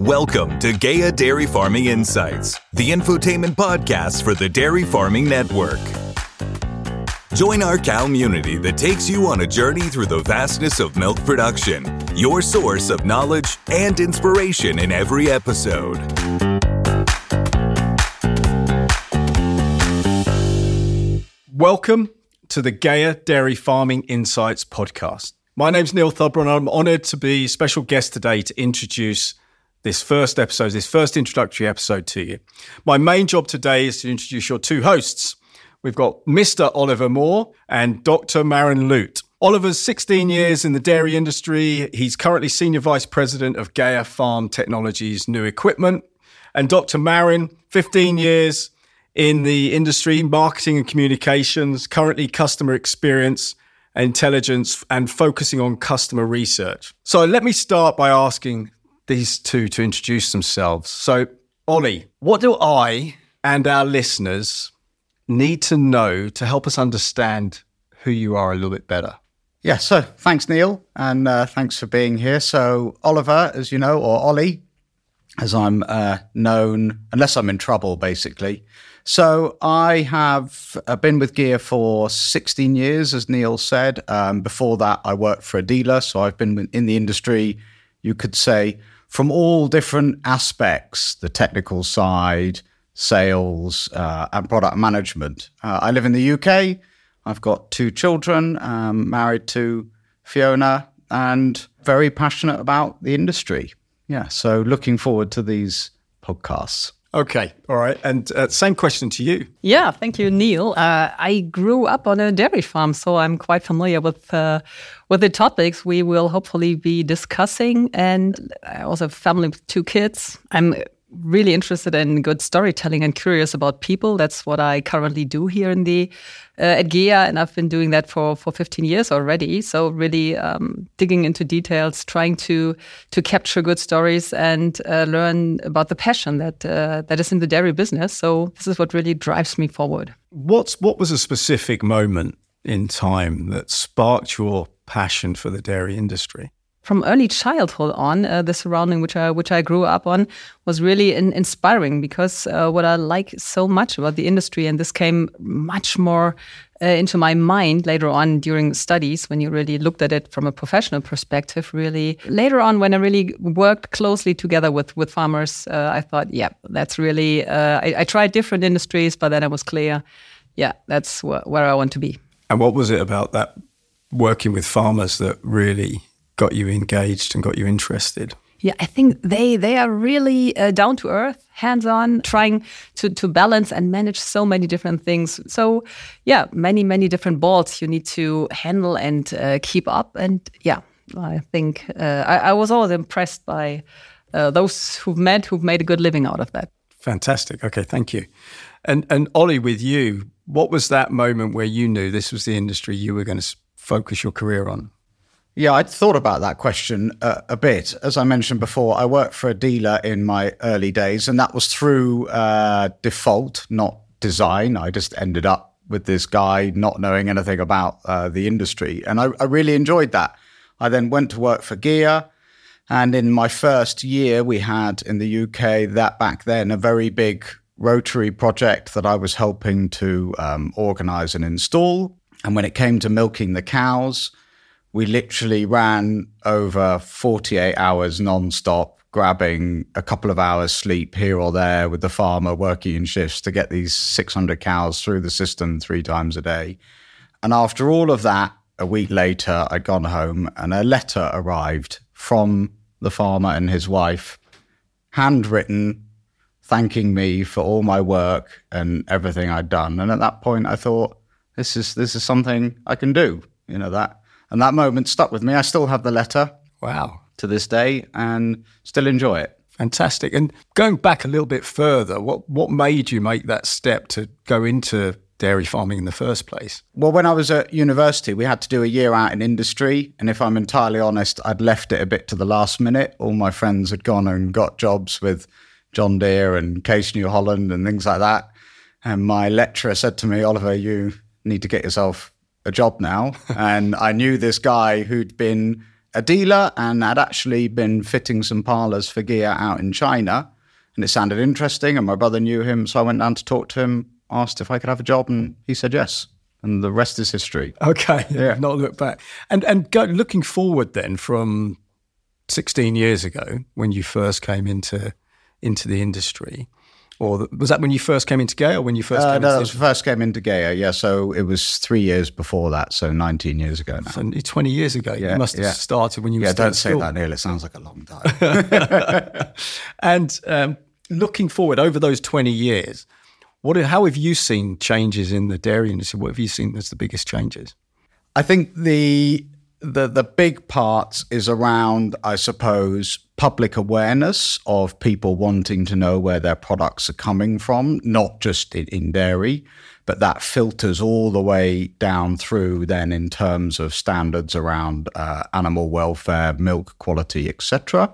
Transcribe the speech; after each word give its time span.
Welcome 0.00 0.58
to 0.60 0.72
GEA 0.72 1.14
Dairy 1.14 1.44
Farming 1.44 1.84
Insights, 1.84 2.58
the 2.72 2.88
infotainment 2.88 3.54
podcast 3.54 4.22
for 4.22 4.34
the 4.34 4.48
Dairy 4.48 4.82
Farming 4.82 5.28
Network. 5.28 5.78
Join 7.34 7.62
our 7.62 7.76
community 7.76 8.56
that 8.56 8.78
takes 8.78 9.10
you 9.10 9.26
on 9.26 9.42
a 9.42 9.46
journey 9.46 9.82
through 9.82 10.06
the 10.06 10.20
vastness 10.20 10.80
of 10.80 10.96
milk 10.96 11.22
production, 11.26 11.84
your 12.16 12.40
source 12.40 12.88
of 12.88 13.04
knowledge 13.04 13.58
and 13.70 14.00
inspiration 14.00 14.78
in 14.78 14.90
every 14.90 15.30
episode. 15.30 15.98
Welcome 21.52 22.08
to 22.48 22.62
the 22.62 22.72
GEA 22.72 23.22
Dairy 23.26 23.54
Farming 23.54 24.04
Insights 24.04 24.64
podcast. 24.64 25.34
My 25.56 25.68
name's 25.68 25.92
Neil 25.92 26.10
Thubber, 26.10 26.40
and 26.40 26.48
I'm 26.48 26.70
honoured 26.70 27.04
to 27.04 27.18
be 27.18 27.46
special 27.46 27.82
guest 27.82 28.14
today 28.14 28.40
to 28.40 28.58
introduce 28.58 29.34
this 29.82 30.02
first 30.02 30.38
episode, 30.38 30.72
this 30.72 30.86
first 30.86 31.16
introductory 31.16 31.66
episode 31.66 32.06
to 32.08 32.22
you. 32.22 32.38
My 32.84 32.98
main 32.98 33.26
job 33.26 33.46
today 33.46 33.86
is 33.86 34.02
to 34.02 34.10
introduce 34.10 34.48
your 34.48 34.58
two 34.58 34.82
hosts. 34.82 35.36
We've 35.82 35.94
got 35.94 36.24
Mr. 36.26 36.70
Oliver 36.74 37.08
Moore 37.08 37.52
and 37.68 38.04
Dr. 38.04 38.44
Marin 38.44 38.88
Lute. 38.88 39.22
Oliver's 39.40 39.78
16 39.78 40.28
years 40.28 40.66
in 40.66 40.72
the 40.72 40.80
dairy 40.80 41.16
industry. 41.16 41.88
He's 41.94 42.14
currently 42.14 42.48
Senior 42.48 42.80
Vice 42.80 43.06
President 43.06 43.56
of 43.56 43.72
GEA 43.72 44.04
Farm 44.04 44.50
Technologies 44.50 45.26
New 45.26 45.44
Equipment. 45.44 46.04
And 46.54 46.68
Dr. 46.68 46.98
Marin, 46.98 47.48
15 47.68 48.18
years 48.18 48.70
in 49.14 49.44
the 49.44 49.72
industry, 49.72 50.22
marketing 50.22 50.76
and 50.76 50.86
communications, 50.86 51.86
currently 51.86 52.28
customer 52.28 52.74
experience, 52.74 53.54
intelligence, 53.96 54.84
and 54.90 55.10
focusing 55.10 55.60
on 55.60 55.76
customer 55.76 56.26
research. 56.26 56.92
So 57.04 57.24
let 57.24 57.42
me 57.42 57.52
start 57.52 57.96
by 57.96 58.10
asking 58.10 58.70
these 59.10 59.38
two 59.40 59.66
to 59.68 59.82
introduce 59.82 60.30
themselves. 60.30 60.88
So, 60.88 61.26
Ollie, 61.66 62.06
what 62.20 62.40
do 62.40 62.56
I 62.60 63.16
and 63.42 63.66
our 63.66 63.84
listeners 63.84 64.70
need 65.26 65.62
to 65.62 65.76
know 65.76 66.28
to 66.28 66.46
help 66.46 66.66
us 66.66 66.78
understand 66.78 67.62
who 68.04 68.12
you 68.12 68.36
are 68.36 68.52
a 68.52 68.54
little 68.54 68.70
bit 68.70 68.86
better? 68.86 69.16
Yeah, 69.62 69.78
so 69.78 70.00
thanks, 70.00 70.48
Neil, 70.48 70.84
and 70.94 71.26
uh, 71.26 71.44
thanks 71.44 71.78
for 71.78 71.86
being 71.86 72.18
here. 72.18 72.38
So, 72.38 72.96
Oliver, 73.02 73.50
as 73.52 73.72
you 73.72 73.78
know, 73.78 73.98
or 73.98 74.18
Ollie, 74.20 74.62
as 75.40 75.54
I'm 75.54 75.82
uh, 75.88 76.18
known, 76.32 77.00
unless 77.12 77.36
I'm 77.36 77.50
in 77.50 77.58
trouble, 77.58 77.96
basically. 77.96 78.64
So, 79.02 79.58
I 79.60 80.02
have 80.02 80.76
uh, 80.86 80.94
been 80.94 81.18
with 81.18 81.34
GEA 81.34 81.60
for 81.60 82.08
16 82.08 82.76
years, 82.76 83.12
as 83.12 83.28
Neil 83.28 83.58
said. 83.58 84.00
Um, 84.08 84.40
before 84.40 84.76
that, 84.76 85.00
I 85.04 85.14
worked 85.14 85.42
for 85.42 85.58
a 85.58 85.62
dealer. 85.62 86.00
So, 86.00 86.20
I've 86.20 86.38
been 86.38 86.68
in 86.72 86.86
the 86.86 86.96
industry, 86.96 87.58
you 88.02 88.14
could 88.14 88.36
say, 88.36 88.78
from 89.10 89.30
all 89.30 89.66
different 89.66 90.20
aspects 90.24 91.16
the 91.16 91.28
technical 91.28 91.82
side, 91.82 92.60
sales, 92.94 93.88
uh, 93.92 94.28
and 94.32 94.48
product 94.48 94.76
management. 94.76 95.50
Uh, 95.62 95.80
I 95.82 95.90
live 95.90 96.04
in 96.06 96.12
the 96.12 96.32
UK. 96.32 96.78
I've 97.26 97.40
got 97.40 97.72
two 97.72 97.90
children, 97.90 98.56
um, 98.60 99.10
married 99.10 99.48
to 99.48 99.90
Fiona, 100.22 100.88
and 101.10 101.66
very 101.82 102.08
passionate 102.08 102.60
about 102.60 103.02
the 103.02 103.14
industry. 103.14 103.72
Yeah, 104.06 104.28
so 104.28 104.62
looking 104.62 104.96
forward 104.96 105.32
to 105.32 105.42
these 105.42 105.90
podcasts. 106.22 106.92
Okay, 107.12 107.52
all 107.68 107.76
right. 107.76 107.98
And 108.04 108.30
uh, 108.32 108.46
same 108.48 108.76
question 108.76 109.10
to 109.10 109.24
you. 109.24 109.46
Yeah, 109.62 109.90
thank 109.90 110.16
you, 110.16 110.30
Neil. 110.30 110.74
Uh, 110.76 111.10
I 111.18 111.40
grew 111.40 111.86
up 111.86 112.06
on 112.06 112.20
a 112.20 112.30
dairy 112.30 112.60
farm, 112.60 112.94
so 112.94 113.16
I'm 113.16 113.36
quite 113.36 113.64
familiar 113.64 114.00
with 114.00 114.32
uh, 114.32 114.60
with 115.08 115.20
the 115.20 115.28
topics 115.28 115.84
we 115.84 116.04
will 116.04 116.28
hopefully 116.28 116.76
be 116.76 117.02
discussing. 117.02 117.90
And 117.94 118.52
I 118.62 118.82
also 118.82 119.06
have 119.06 119.12
a 119.12 119.16
family 119.16 119.48
with 119.48 119.66
two 119.66 119.82
kids. 119.82 120.38
I'm 120.52 120.74
really 121.22 121.54
interested 121.54 121.94
in 121.94 122.22
good 122.22 122.40
storytelling 122.40 123.02
and 123.02 123.14
curious 123.14 123.54
about 123.54 123.80
people. 123.80 124.16
That's 124.16 124.46
what 124.46 124.60
I 124.60 124.80
currently 124.80 125.24
do 125.24 125.46
here 125.46 125.70
in 125.70 125.84
the 125.84 126.10
uh, 126.58 126.78
at 126.80 126.88
GEA, 126.88 127.28
and 127.28 127.38
I've 127.38 127.54
been 127.54 127.68
doing 127.68 127.90
that 127.90 128.08
for 128.08 128.36
for 128.36 128.52
15 128.52 128.84
years 128.84 129.10
already. 129.10 129.62
So 129.62 129.88
really 129.88 130.36
um, 130.36 130.86
digging 130.98 131.24
into 131.24 131.44
details, 131.44 132.04
trying 132.04 132.36
to 132.36 132.76
to 133.10 133.22
capture 133.22 133.62
good 133.62 133.78
stories 133.78 134.32
and 134.32 134.80
uh, 134.86 135.04
learn 135.08 135.60
about 135.64 135.88
the 135.88 135.96
passion 135.96 136.38
that 136.38 136.64
uh, 136.64 137.02
that 137.06 137.20
is 137.20 137.32
in 137.32 137.38
the 137.38 137.46
dairy 137.46 137.72
business. 137.72 138.12
So 138.12 138.52
this 138.56 138.66
is 138.66 138.78
what 138.78 138.94
really 138.94 139.14
drives 139.14 139.58
me 139.58 139.68
forward. 139.68 140.14
What's 140.30 140.80
what 140.80 140.98
was 140.98 141.10
a 141.10 141.18
specific 141.18 141.82
moment 141.82 142.36
in 142.64 142.88
time 142.88 143.48
that 143.48 143.70
sparked 143.70 144.38
your 144.38 144.66
passion 144.86 145.34
for 145.34 145.50
the 145.50 145.62
dairy 145.62 145.96
industry? 145.96 146.50
From 146.82 147.04
early 147.04 147.28
childhood 147.28 147.92
on, 147.94 148.24
uh, 148.24 148.42
the 148.42 148.54
surrounding 148.54 149.00
which 149.00 149.16
I 149.16 149.30
which 149.30 149.52
I 149.52 149.62
grew 149.62 149.84
up 149.84 150.06
on 150.06 150.26
was 150.64 150.80
really 150.80 151.14
in, 151.14 151.32
inspiring 151.32 152.00
because 152.00 152.46
uh, 152.46 152.70
what 152.70 152.84
I 152.84 152.96
like 152.96 153.34
so 153.38 153.68
much 153.68 153.98
about 153.98 154.16
the 154.16 154.26
industry, 154.26 154.66
and 154.66 154.80
this 154.80 154.92
came 154.92 155.28
much 155.38 155.98
more 155.98 156.36
uh, 156.82 156.86
into 156.86 157.18
my 157.18 157.34
mind 157.34 157.86
later 157.86 158.08
on 158.08 158.40
during 158.40 158.72
studies 158.72 159.28
when 159.28 159.40
you 159.40 159.50
really 159.50 159.78
looked 159.78 160.00
at 160.00 160.12
it 160.12 160.28
from 160.32 160.46
a 160.46 160.52
professional 160.52 161.02
perspective. 161.02 161.70
Really 161.74 162.18
later 162.26 162.60
on, 162.60 162.80
when 162.80 162.94
I 162.94 162.96
really 162.96 163.34
worked 163.40 163.90
closely 163.90 164.34
together 164.34 164.72
with 164.72 164.96
with 164.96 165.10
farmers, 165.10 165.66
uh, 165.68 165.90
I 165.92 166.00
thought, 166.00 166.32
yeah, 166.32 166.48
that's 166.70 166.98
really. 166.98 167.46
Uh, 167.46 167.80
I, 167.82 167.94
I, 167.98 168.04
tried 168.04 168.32
different 168.32 168.64
industries, 168.64 169.16
but 169.16 169.28
then 169.28 169.44
I 169.44 169.48
was 169.48 169.62
clear, 169.62 170.02
yeah, 170.56 170.72
that's 170.86 171.20
wh 171.20 171.46
where 171.46 171.66
I 171.66 171.74
want 171.74 171.92
to 171.92 171.98
be. 171.98 172.18
And 172.48 172.58
what 172.58 172.74
was 172.74 172.90
it 172.90 173.00
about 173.00 173.32
that 173.32 173.54
working 174.10 174.52
with 174.52 174.64
farmers 174.64 175.18
that 175.18 175.38
really 175.42 176.00
got 176.40 176.54
you 176.54 176.68
engaged 176.68 177.34
and 177.34 177.44
got 177.44 177.58
you 177.58 177.66
interested? 177.66 178.34
Yeah, 178.60 178.74
I 178.80 178.86
think 178.86 179.20
they 179.22 179.56
they 179.56 179.76
are 179.78 179.90
really 179.90 180.56
uh, 180.56 180.70
down 180.70 180.96
to 180.96 181.08
earth, 181.08 181.44
hands 181.52 181.86
on, 181.86 182.20
trying 182.22 182.64
to 182.94 183.08
to 183.10 183.28
balance 183.28 183.72
and 183.72 183.90
manage 183.90 184.18
so 184.18 184.46
many 184.46 184.66
different 184.66 185.02
things. 185.02 185.40
So, 185.46 185.84
yeah, 186.24 186.46
many 186.52 186.84
many 186.84 187.08
different 187.08 187.40
balls 187.40 187.82
you 187.82 187.88
need 187.88 188.06
to 188.16 188.48
handle 188.50 188.96
and 188.96 189.32
uh, 189.34 189.58
keep 189.62 189.88
up. 189.88 190.16
And 190.16 190.40
yeah, 190.64 190.80
I 191.16 191.40
think 191.52 191.84
uh, 191.96 192.24
I, 192.26 192.50
I, 192.50 192.52
was 192.52 192.70
always 192.70 192.90
impressed 192.90 193.46
by 193.46 193.82
uh, 194.34 194.50
those 194.50 194.96
who've 195.04 195.18
met 195.18 195.46
who've 195.46 195.64
made 195.64 195.80
a 195.80 195.84
good 195.84 196.00
living 196.00 196.26
out 196.26 196.40
of 196.40 196.52
that. 196.52 196.70
Fantastic. 197.00 197.64
Okay, 197.64 197.84
thank 197.84 198.12
you. 198.12 198.26
And 198.84 199.06
and 199.08 199.28
Ollie, 199.34 199.58
with 199.58 199.80
you, 199.80 200.30
what 200.46 200.70
was 200.70 200.88
that 200.88 201.10
moment 201.10 201.54
where 201.54 201.68
you 201.68 201.88
knew 201.88 202.10
this 202.10 202.32
was 202.32 202.44
the 202.44 202.56
industry 202.56 202.94
you 202.96 203.14
were 203.14 203.24
going 203.24 203.40
to 203.40 203.56
focus 203.76 204.22
your 204.22 204.32
career 204.32 204.68
on? 204.68 204.90
Yeah, 205.56 205.72
I'd 205.72 205.90
thought 205.90 206.16
about 206.16 206.40
that 206.42 206.58
question 206.58 207.12
uh, 207.20 207.40
a 207.48 207.56
bit. 207.56 207.94
As 208.02 208.16
I 208.16 208.24
mentioned 208.24 208.60
before, 208.60 208.96
I 208.96 209.04
worked 209.04 209.34
for 209.34 209.50
a 209.50 209.54
dealer 209.54 210.00
in 210.04 210.24
my 210.24 210.54
early 210.62 210.92
days, 210.92 211.28
and 211.28 211.38
that 211.40 211.54
was 211.54 211.66
through 211.66 212.28
uh, 212.28 212.90
default, 213.02 213.66
not 213.68 213.98
design. 214.20 214.76
I 214.76 214.90
just 214.90 215.12
ended 215.18 215.46
up 215.46 215.74
with 215.88 216.04
this 216.04 216.24
guy 216.24 216.70
not 216.74 217.00
knowing 217.00 217.28
anything 217.28 217.58
about 217.58 217.98
uh, 218.04 218.28
the 218.28 218.46
industry, 218.46 219.02
and 219.06 219.20
I, 219.20 219.28
I, 219.40 219.44
really 219.44 219.74
enjoyed 219.74 220.12
that. 220.12 220.36
I 220.78 220.88
then 220.88 221.10
went 221.10 221.30
to 221.32 221.40
work 221.40 221.62
for 221.62 221.74
GEA, 221.74 222.28
and 222.88 223.14
in 223.14 223.32
my 223.32 223.48
first 223.48 224.04
year, 224.04 224.44
we 224.44 224.60
had 224.60 225.02
in 225.02 225.18
the 225.18 225.42
UK 225.42 225.90
that 225.94 226.18
back 226.20 226.44
then 226.44 226.70
a 226.70 226.76
very 226.76 227.10
big 227.10 227.44
rotary 227.76 228.30
project 228.30 228.94
that 228.94 229.04
I 229.04 229.16
was 229.16 229.34
helping 229.34 229.88
to 229.90 230.32
um, 230.38 230.72
organize 230.76 231.34
and 231.34 231.44
install. 231.44 232.16
And 232.44 232.54
when 232.54 232.64
it 232.64 232.74
came 232.74 233.00
to 233.00 233.08
milking 233.08 233.54
the 233.54 233.62
cows, 233.62 234.30
we 234.92 235.06
literally 235.06 235.64
ran 235.66 236.28
over 236.44 236.98
48 236.98 237.74
hours 237.76 238.20
nonstop, 238.20 238.94
grabbing 239.12 239.86
a 239.94 240.02
couple 240.02 240.30
of 240.30 240.38
hours 240.38 240.72
sleep 240.72 241.14
here 241.14 241.38
or 241.38 241.52
there 241.52 241.88
with 241.88 242.00
the 242.00 242.08
farmer 242.08 242.54
working 242.54 242.94
in 242.94 243.04
shifts 243.04 243.40
to 243.42 243.52
get 243.52 243.70
these 243.70 243.94
600 243.94 244.60
cows 244.60 245.02
through 245.02 245.20
the 245.20 245.30
system 245.30 245.80
three 245.80 246.02
times 246.02 246.36
a 246.36 246.42
day. 246.42 246.78
And 247.42 247.52
after 247.52 247.90
all 247.90 248.10
of 248.10 248.22
that, 248.22 248.52
a 248.78 248.86
week 248.86 249.10
later, 249.10 249.66
I'd 249.70 249.84
gone 249.84 250.04
home 250.04 250.50
and 250.56 250.72
a 250.72 250.82
letter 250.82 251.30
arrived 251.32 252.00
from 252.12 252.72
the 253.00 253.10
farmer 253.10 253.50
and 253.50 253.70
his 253.70 253.88
wife, 253.88 254.38
handwritten, 255.10 256.06
thanking 256.62 257.14
me 257.14 257.44
for 257.44 257.62
all 257.62 257.82
my 257.82 258.00
work 258.00 258.62
and 258.72 259.04
everything 259.08 259.50
I'd 259.50 259.68
done. 259.68 260.00
And 260.00 260.10
at 260.10 260.20
that 260.20 260.40
point, 260.40 260.66
I 260.66 260.76
thought, 260.76 261.16
this 261.56 261.76
is 261.76 261.94
this 261.94 262.14
is 262.14 262.22
something 262.22 262.78
I 262.86 262.94
can 262.94 263.12
do. 263.12 263.42
You 263.66 263.76
know 263.76 263.90
that 263.90 264.19
and 264.50 264.60
that 264.60 264.74
moment 264.74 265.08
stuck 265.08 265.32
with 265.32 265.42
me. 265.42 265.54
I 265.54 265.62
still 265.62 265.86
have 265.86 266.02
the 266.02 266.10
letter. 266.10 266.52
Wow. 266.80 267.20
To 267.38 267.46
this 267.46 267.66
day 267.66 268.06
and 268.14 268.64
still 268.82 269.06
enjoy 269.06 269.40
it. 269.40 269.58
Fantastic. 269.70 270.34
And 270.34 270.52
going 270.74 270.96
back 270.96 271.24
a 271.24 271.28
little 271.28 271.46
bit 271.46 271.64
further, 271.64 272.20
what, 272.20 272.48
what 272.50 272.70
made 272.70 273.10
you 273.10 273.20
make 273.20 273.46
that 273.46 273.64
step 273.64 274.08
to 274.08 274.28
go 274.46 274.62
into 274.64 275.16
dairy 275.38 275.64
farming 275.64 275.98
in 275.98 276.04
the 276.04 276.12
first 276.12 276.46
place? 276.46 276.82
Well, 276.92 277.12
when 277.12 277.24
I 277.24 277.32
was 277.32 277.50
at 277.50 277.72
university, 277.72 278.34
we 278.34 278.44
had 278.44 278.60
to 278.60 278.68
do 278.68 278.82
a 278.82 278.86
year 278.86 279.14
out 279.14 279.32
in 279.32 279.40
industry. 279.40 280.12
And 280.18 280.28
if 280.28 280.42
I'm 280.42 280.58
entirely 280.58 281.00
honest, 281.00 281.40
I'd 281.46 281.62
left 281.62 281.92
it 281.92 282.02
a 282.02 282.06
bit 282.06 282.28
to 282.28 282.36
the 282.36 282.44
last 282.44 282.78
minute. 282.78 283.16
All 283.18 283.32
my 283.32 283.50
friends 283.50 283.90
had 283.90 284.04
gone 284.04 284.28
and 284.28 284.52
got 284.52 284.76
jobs 284.76 285.22
with 285.22 285.46
John 285.92 286.18
Deere 286.18 286.56
and 286.56 286.84
Case 286.84 287.14
New 287.14 287.28
Holland 287.28 287.72
and 287.72 287.86
things 287.86 288.04
like 288.04 288.18
that. 288.18 288.50
And 289.02 289.24
my 289.24 289.48
lecturer 289.48 289.94
said 289.94 290.18
to 290.18 290.26
me, 290.26 290.42
Oliver, 290.42 290.74
you 290.74 291.14
need 291.44 291.62
to 291.62 291.68
get 291.68 291.84
yourself 291.84 292.29
a 292.64 292.72
job 292.72 293.00
now. 293.00 293.32
and 293.56 293.94
I 293.94 294.12
knew 294.12 294.36
this 294.36 294.58
guy 294.58 295.02
who'd 295.02 295.36
been 295.36 295.84
a 296.14 296.22
dealer 296.22 296.72
and 296.76 297.02
had 297.02 297.18
actually 297.18 297.68
been 297.68 298.02
fitting 298.02 298.42
some 298.42 298.62
parlors 298.62 299.08
for 299.08 299.22
GEA 299.22 299.56
out 299.56 299.80
in 299.80 299.92
China. 299.92 300.50
And 300.96 301.04
it 301.04 301.08
sounded 301.08 301.38
interesting. 301.38 301.96
And 301.96 302.06
my 302.06 302.16
brother 302.16 302.40
knew 302.40 302.62
him. 302.62 302.86
So 302.86 303.00
I 303.00 303.02
went 303.02 303.20
down 303.20 303.34
to 303.36 303.44
talk 303.44 303.68
to 303.70 303.80
him, 303.80 304.10
asked 304.30 304.60
if 304.60 304.70
I 304.70 304.78
could 304.78 304.88
have 304.88 305.00
a 305.00 305.04
job. 305.04 305.28
And 305.28 305.56
he 305.66 305.74
said 305.74 305.94
yes. 305.94 306.26
And 306.62 306.84
the 306.84 306.92
rest 306.92 307.18
is 307.18 307.30
history. 307.30 307.74
Okay. 307.80 308.26
Yeah. 308.30 308.56
Not 308.58 308.78
look 308.78 308.96
back. 308.96 309.20
And, 309.48 309.64
and 309.64 309.90
go, 309.90 310.04
looking 310.04 310.42
forward 310.42 310.94
then 310.94 311.16
from 311.16 311.78
16 312.48 312.96
years 312.96 313.24
ago 313.24 313.60
when 313.74 313.92
you 313.92 314.02
first 314.02 314.42
came 314.42 314.66
into, 314.66 315.14
into 315.62 315.88
the 315.88 316.02
industry, 316.02 316.68
or 317.20 317.38
the, 317.38 317.48
was 317.56 317.68
that 317.68 317.80
when 317.80 317.90
you 317.92 317.98
first 318.00 318.26
came 318.26 318.40
into 318.40 318.56
GEA 318.56 318.74
or 318.76 318.82
when 318.82 318.96
you 318.96 319.02
first 319.04 319.24
Uh, 319.26 319.34
came 319.34 319.42
no, 319.42 319.48
that 319.48 319.54
into 319.54 319.60
was 319.60 319.70
first 319.70 320.04
came 320.04 320.20
into 320.22 320.40
GEA, 320.40 320.76
yeah. 320.76 320.90
So 320.90 321.30
it 321.32 321.42
was 321.42 321.78
three 321.78 322.00
years 322.00 322.30
before 322.30 322.70
that, 322.70 322.92
so 322.92 323.12
19 323.12 323.58
years 323.60 323.78
ago 323.78 324.00
now. 324.04 324.10
So 324.10 324.22
20 324.28 324.70
years 324.70 324.96
ago, 324.96 325.12
Yeah, 325.12 325.32
you 325.34 325.38
must 325.38 325.54
have 325.56 325.64
yeah. 325.64 325.70
started 325.72 326.24
when 326.24 326.32
you 326.32 326.40
were 326.40 326.46
yeah, 326.46 326.52
don't 326.54 326.74
say 326.74 326.90
school. 326.90 327.00
that, 327.00 327.14
Neil. 327.14 327.32
It 327.32 327.36
sounds 327.38 327.62
like 327.62 327.76
a 327.76 327.80
long 327.80 328.04
time. 328.06 329.52
And 330.02 330.40
um, 330.46 330.76
looking 331.10 331.48
forward 331.48 331.78
over 331.78 332.00
those 332.00 332.20
20 332.20 332.50
years, 332.50 333.06
what, 333.62 333.76
how 333.76 334.06
have 334.06 334.16
you 334.16 334.34
seen 334.34 334.78
changes 334.78 335.30
in 335.32 335.48
the 335.48 335.58
dairy 335.58 335.90
industry? 335.90 336.18
What 336.18 336.28
have 336.28 336.38
you 336.38 336.48
seen 336.48 336.76
as 336.76 336.88
the 336.90 336.96
biggest 336.96 337.28
changes? 337.28 337.74
I 338.34 338.42
think 338.42 338.74
the 338.74 339.44
the 339.80 340.06
the 340.06 340.24
big 340.24 340.68
part 340.68 341.24
is 341.30 341.48
around, 341.48 342.16
I 342.22 342.36
suppose, 342.36 343.18
public 343.36 343.76
awareness 343.76 344.58
of 344.66 344.98
people 345.00 345.36
wanting 345.36 345.84
to 345.86 345.96
know 345.96 346.18
where 346.18 346.40
their 346.40 346.54
products 346.54 347.08
are 347.08 347.14
coming 347.14 347.58
from, 347.58 348.00
not 348.04 348.40
just 348.40 348.74
in, 348.74 348.86
in 348.88 349.12
dairy, 349.12 349.64
but 350.04 350.20
that 350.20 350.42
filters 350.42 351.00
all 351.00 351.30
the 351.30 351.40
way 351.40 351.86
down 351.98 352.36
through 352.36 352.84
then 352.86 353.12
in 353.12 353.30
terms 353.30 353.80
of 353.80 353.94
standards 353.94 354.54
around 354.54 355.08
uh, 355.14 355.44
animal 355.54 355.88
welfare, 355.88 356.52
milk 356.54 356.98
quality, 356.98 357.48
etc. 357.48 358.12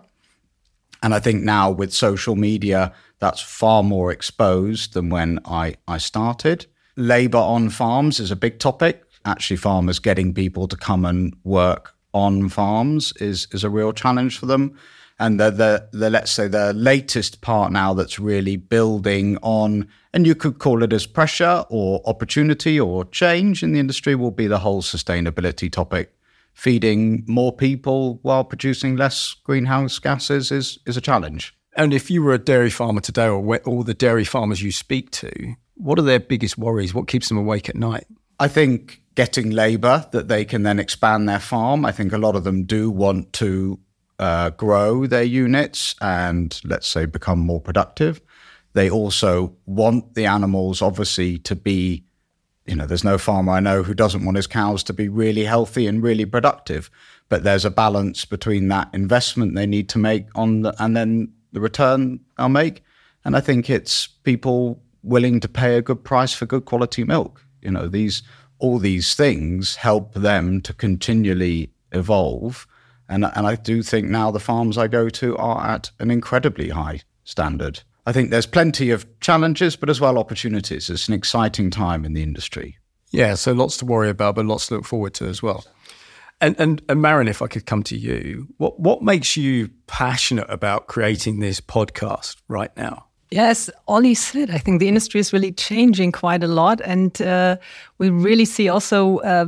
And 1.03 1.15
I 1.15 1.21
think 1.21 1.43
now 1.43 1.71
with 1.71 1.93
social 1.93 2.37
media, 2.37 2.93
that's 3.19 3.41
far 3.41 3.83
more 3.83 4.13
exposed 4.13 4.95
than 4.95 5.11
when 5.11 5.41
I, 5.45 5.77
I 5.89 5.99
started. 5.99 6.67
Labor 6.97 7.39
on 7.39 7.71
farms 7.71 8.21
is 8.21 8.31
a 8.31 8.37
big 8.37 8.59
topic. 8.59 9.06
Actually, 9.27 9.57
farmers 9.57 9.99
getting 9.99 10.33
people 10.33 10.67
to 10.69 10.77
come 10.77 11.05
and 11.05 11.35
work 11.45 11.95
on 12.15 12.49
farms 12.49 13.13
is, 13.21 13.47
is 13.53 13.65
a 13.65 13.71
real 13.71 13.93
challenge 13.93 14.39
for 14.39 14.47
them. 14.47 14.79
And 15.19 15.41
the, 15.41 15.51
the, 15.51 15.89
the, 15.93 16.11
let's 16.11 16.31
say, 16.31 16.47
the 16.47 16.73
latest 16.75 17.41
part 17.41 17.73
now 17.73 17.93
that's 17.93 18.19
really 18.19 18.57
building 18.57 19.39
on, 19.43 19.89
and 20.13 20.27
you 20.27 20.35
could 20.35 20.59
call 20.59 20.83
it 20.83 20.93
as 20.93 21.07
pressure 21.07 21.65
or 21.69 22.03
opportunity 22.07 22.79
or 22.79 23.05
change 23.07 23.63
in 23.63 23.73
the 23.73 23.81
industry, 23.81 24.15
will 24.15 24.31
be 24.31 24.47
the 24.47 24.59
whole 24.59 24.83
sustainability 24.83 25.71
topic 25.71 26.13
feeding 26.53 27.23
more 27.27 27.53
people 27.53 28.19
while 28.23 28.43
producing 28.43 28.97
less 28.97 29.35
greenhouse 29.45 29.99
gases 29.99 30.51
is, 30.51 30.79
is 30.87 30.97
a 30.97 31.03
challenge. 31.03 31.55
And 31.77 31.93
if 31.93 32.11
you 32.11 32.23
were 32.23 32.33
a 32.33 32.39
dairy 32.39 32.71
farmer 32.71 33.03
today, 33.03 33.27
or 33.27 33.59
all 33.59 33.83
the 33.83 33.93
dairy 33.93 34.25
farmers 34.25 34.63
you 34.63 34.73
speak 34.73 35.11
to, 35.13 35.55
what 35.75 35.99
are 35.99 36.03
their 36.03 36.19
biggest 36.19 36.57
worries? 36.57 36.95
What 36.95 37.09
keeps 37.09 37.29
them 37.29 37.37
awake 37.37 37.69
at 37.69 37.77
night? 37.77 38.07
I 38.41 38.49
think 38.49 39.03
getting 39.17 39.51
labour 39.51 40.07
that 40.13 40.29
they 40.29 40.45
can 40.45 40.63
then 40.63 40.79
expand 40.79 41.29
their 41.29 41.41
farm. 41.41 41.85
I 41.85 41.91
think 41.91 42.13
a 42.13 42.19
lot 42.19 42.37
of 42.37 42.45
them 42.45 42.65
do 42.65 42.91
want 42.91 43.33
to 43.35 43.81
uh, 44.19 44.51
grow 44.51 45.07
their 45.07 45.25
units 45.25 45.97
and, 46.01 46.59
let's 46.65 46.87
say, 46.87 47.07
become 47.07 47.41
more 47.41 47.61
productive. 47.61 48.21
They 48.75 48.89
also 48.89 49.57
want 49.67 50.15
the 50.15 50.27
animals, 50.27 50.81
obviously, 50.81 51.39
to 51.39 51.57
be 51.57 52.07
you 52.67 52.75
know, 52.75 52.87
there's 52.87 53.05
no 53.05 53.17
farmer 53.17 53.53
I 53.53 53.61
know 53.61 53.83
who 53.83 53.95
doesn't 53.95 54.25
want 54.25 54.37
his 54.37 54.47
cows 54.47 54.83
to 54.85 54.93
be 54.93 55.09
really 55.09 55.45
healthy 55.45 55.87
and 55.87 56.03
really 56.03 56.25
productive. 56.25 56.91
But 57.29 57.45
there's 57.45 57.65
a 57.65 57.71
balance 57.71 58.25
between 58.25 58.69
that 58.69 58.89
investment 58.93 59.55
they 59.55 59.67
need 59.67 59.89
to 59.91 59.99
make 59.99 60.27
on 60.35 60.63
the, 60.63 60.83
and 60.83 60.97
then 60.97 61.33
the 61.53 61.61
return 61.61 62.21
they'll 62.37 62.49
make. 62.49 62.83
And 63.25 63.37
I 63.37 63.41
think 63.41 63.71
it's 63.71 64.07
people 64.07 64.83
willing 65.03 65.41
to 65.41 65.49
pay 65.49 65.77
a 65.77 65.83
good 65.83 66.05
price 66.05 66.33
for 66.33 66.47
good 66.47 66.65
quality 66.65 67.05
milk. 67.05 67.45
You 67.63 67.71
know, 67.71 67.89
these 67.89 68.23
all 68.59 68.79
these 68.79 69.15
things 69.15 69.77
help 69.77 70.15
them 70.15 70.61
to 70.63 70.73
continually 70.73 71.71
evolve. 71.93 72.67
And 73.09 73.25
and 73.25 73.47
I 73.47 73.55
do 73.55 73.83
think 73.83 74.09
now 74.09 74.31
the 74.31 74.41
farms 74.41 74.77
I 74.77 74.89
go 74.89 75.09
to 75.09 75.37
are 75.37 75.67
at 75.67 75.91
an 75.99 76.11
incredibly 76.11 76.71
high 76.71 77.03
standard. 77.25 77.83
I 78.07 78.13
think 78.13 78.31
there's 78.31 78.47
plenty 78.47 78.91
of 78.91 79.07
challenges, 79.21 79.77
but 79.77 79.91
as 79.91 80.01
well 80.01 80.19
opportunities. 80.19 80.89
It's 80.89 81.09
an 81.09 81.15
exciting 81.15 81.71
time 81.71 82.05
in 82.05 82.13
the 82.13 82.23
industry. 82.23 82.79
Yeah, 83.11 83.35
so 83.35 83.53
lots 83.53 83.77
to 83.79 83.85
worry 83.85 84.11
about, 84.11 84.37
but 84.37 84.47
lots 84.47 84.69
to 84.69 84.75
look 84.75 84.85
forward 84.85 85.15
to 85.15 85.27
as 85.27 85.43
well. 85.43 85.65
And 86.41 86.55
and, 86.59 86.83
and 86.89 87.01
Marin, 87.01 87.29
if 87.29 87.43
I 87.43 87.47
could 87.47 87.67
come 87.67 87.83
to 87.85 87.97
you, 87.97 88.49
what 88.59 88.79
what 88.79 89.03
makes 89.03 89.37
you 89.37 89.71
passionate 89.87 90.51
about 90.51 90.87
creating 90.87 91.41
this 91.41 91.61
podcast 91.61 92.37
right 92.49 92.77
now? 92.77 93.06
Yes, 93.31 93.69
Ollie 93.89 94.15
said, 94.15 94.51
I 94.51 94.59
think 94.59 94.79
the 94.79 94.87
industry 94.87 95.19
is 95.19 95.33
really 95.33 95.51
changing 95.51 96.13
quite 96.13 96.45
a 96.45 96.47
lot. 96.47 96.81
And 96.85 97.21
uh, 97.21 97.57
we 97.99 98.09
really 98.09 98.45
see 98.45 98.69
also 98.69 99.19
uh, 99.19 99.47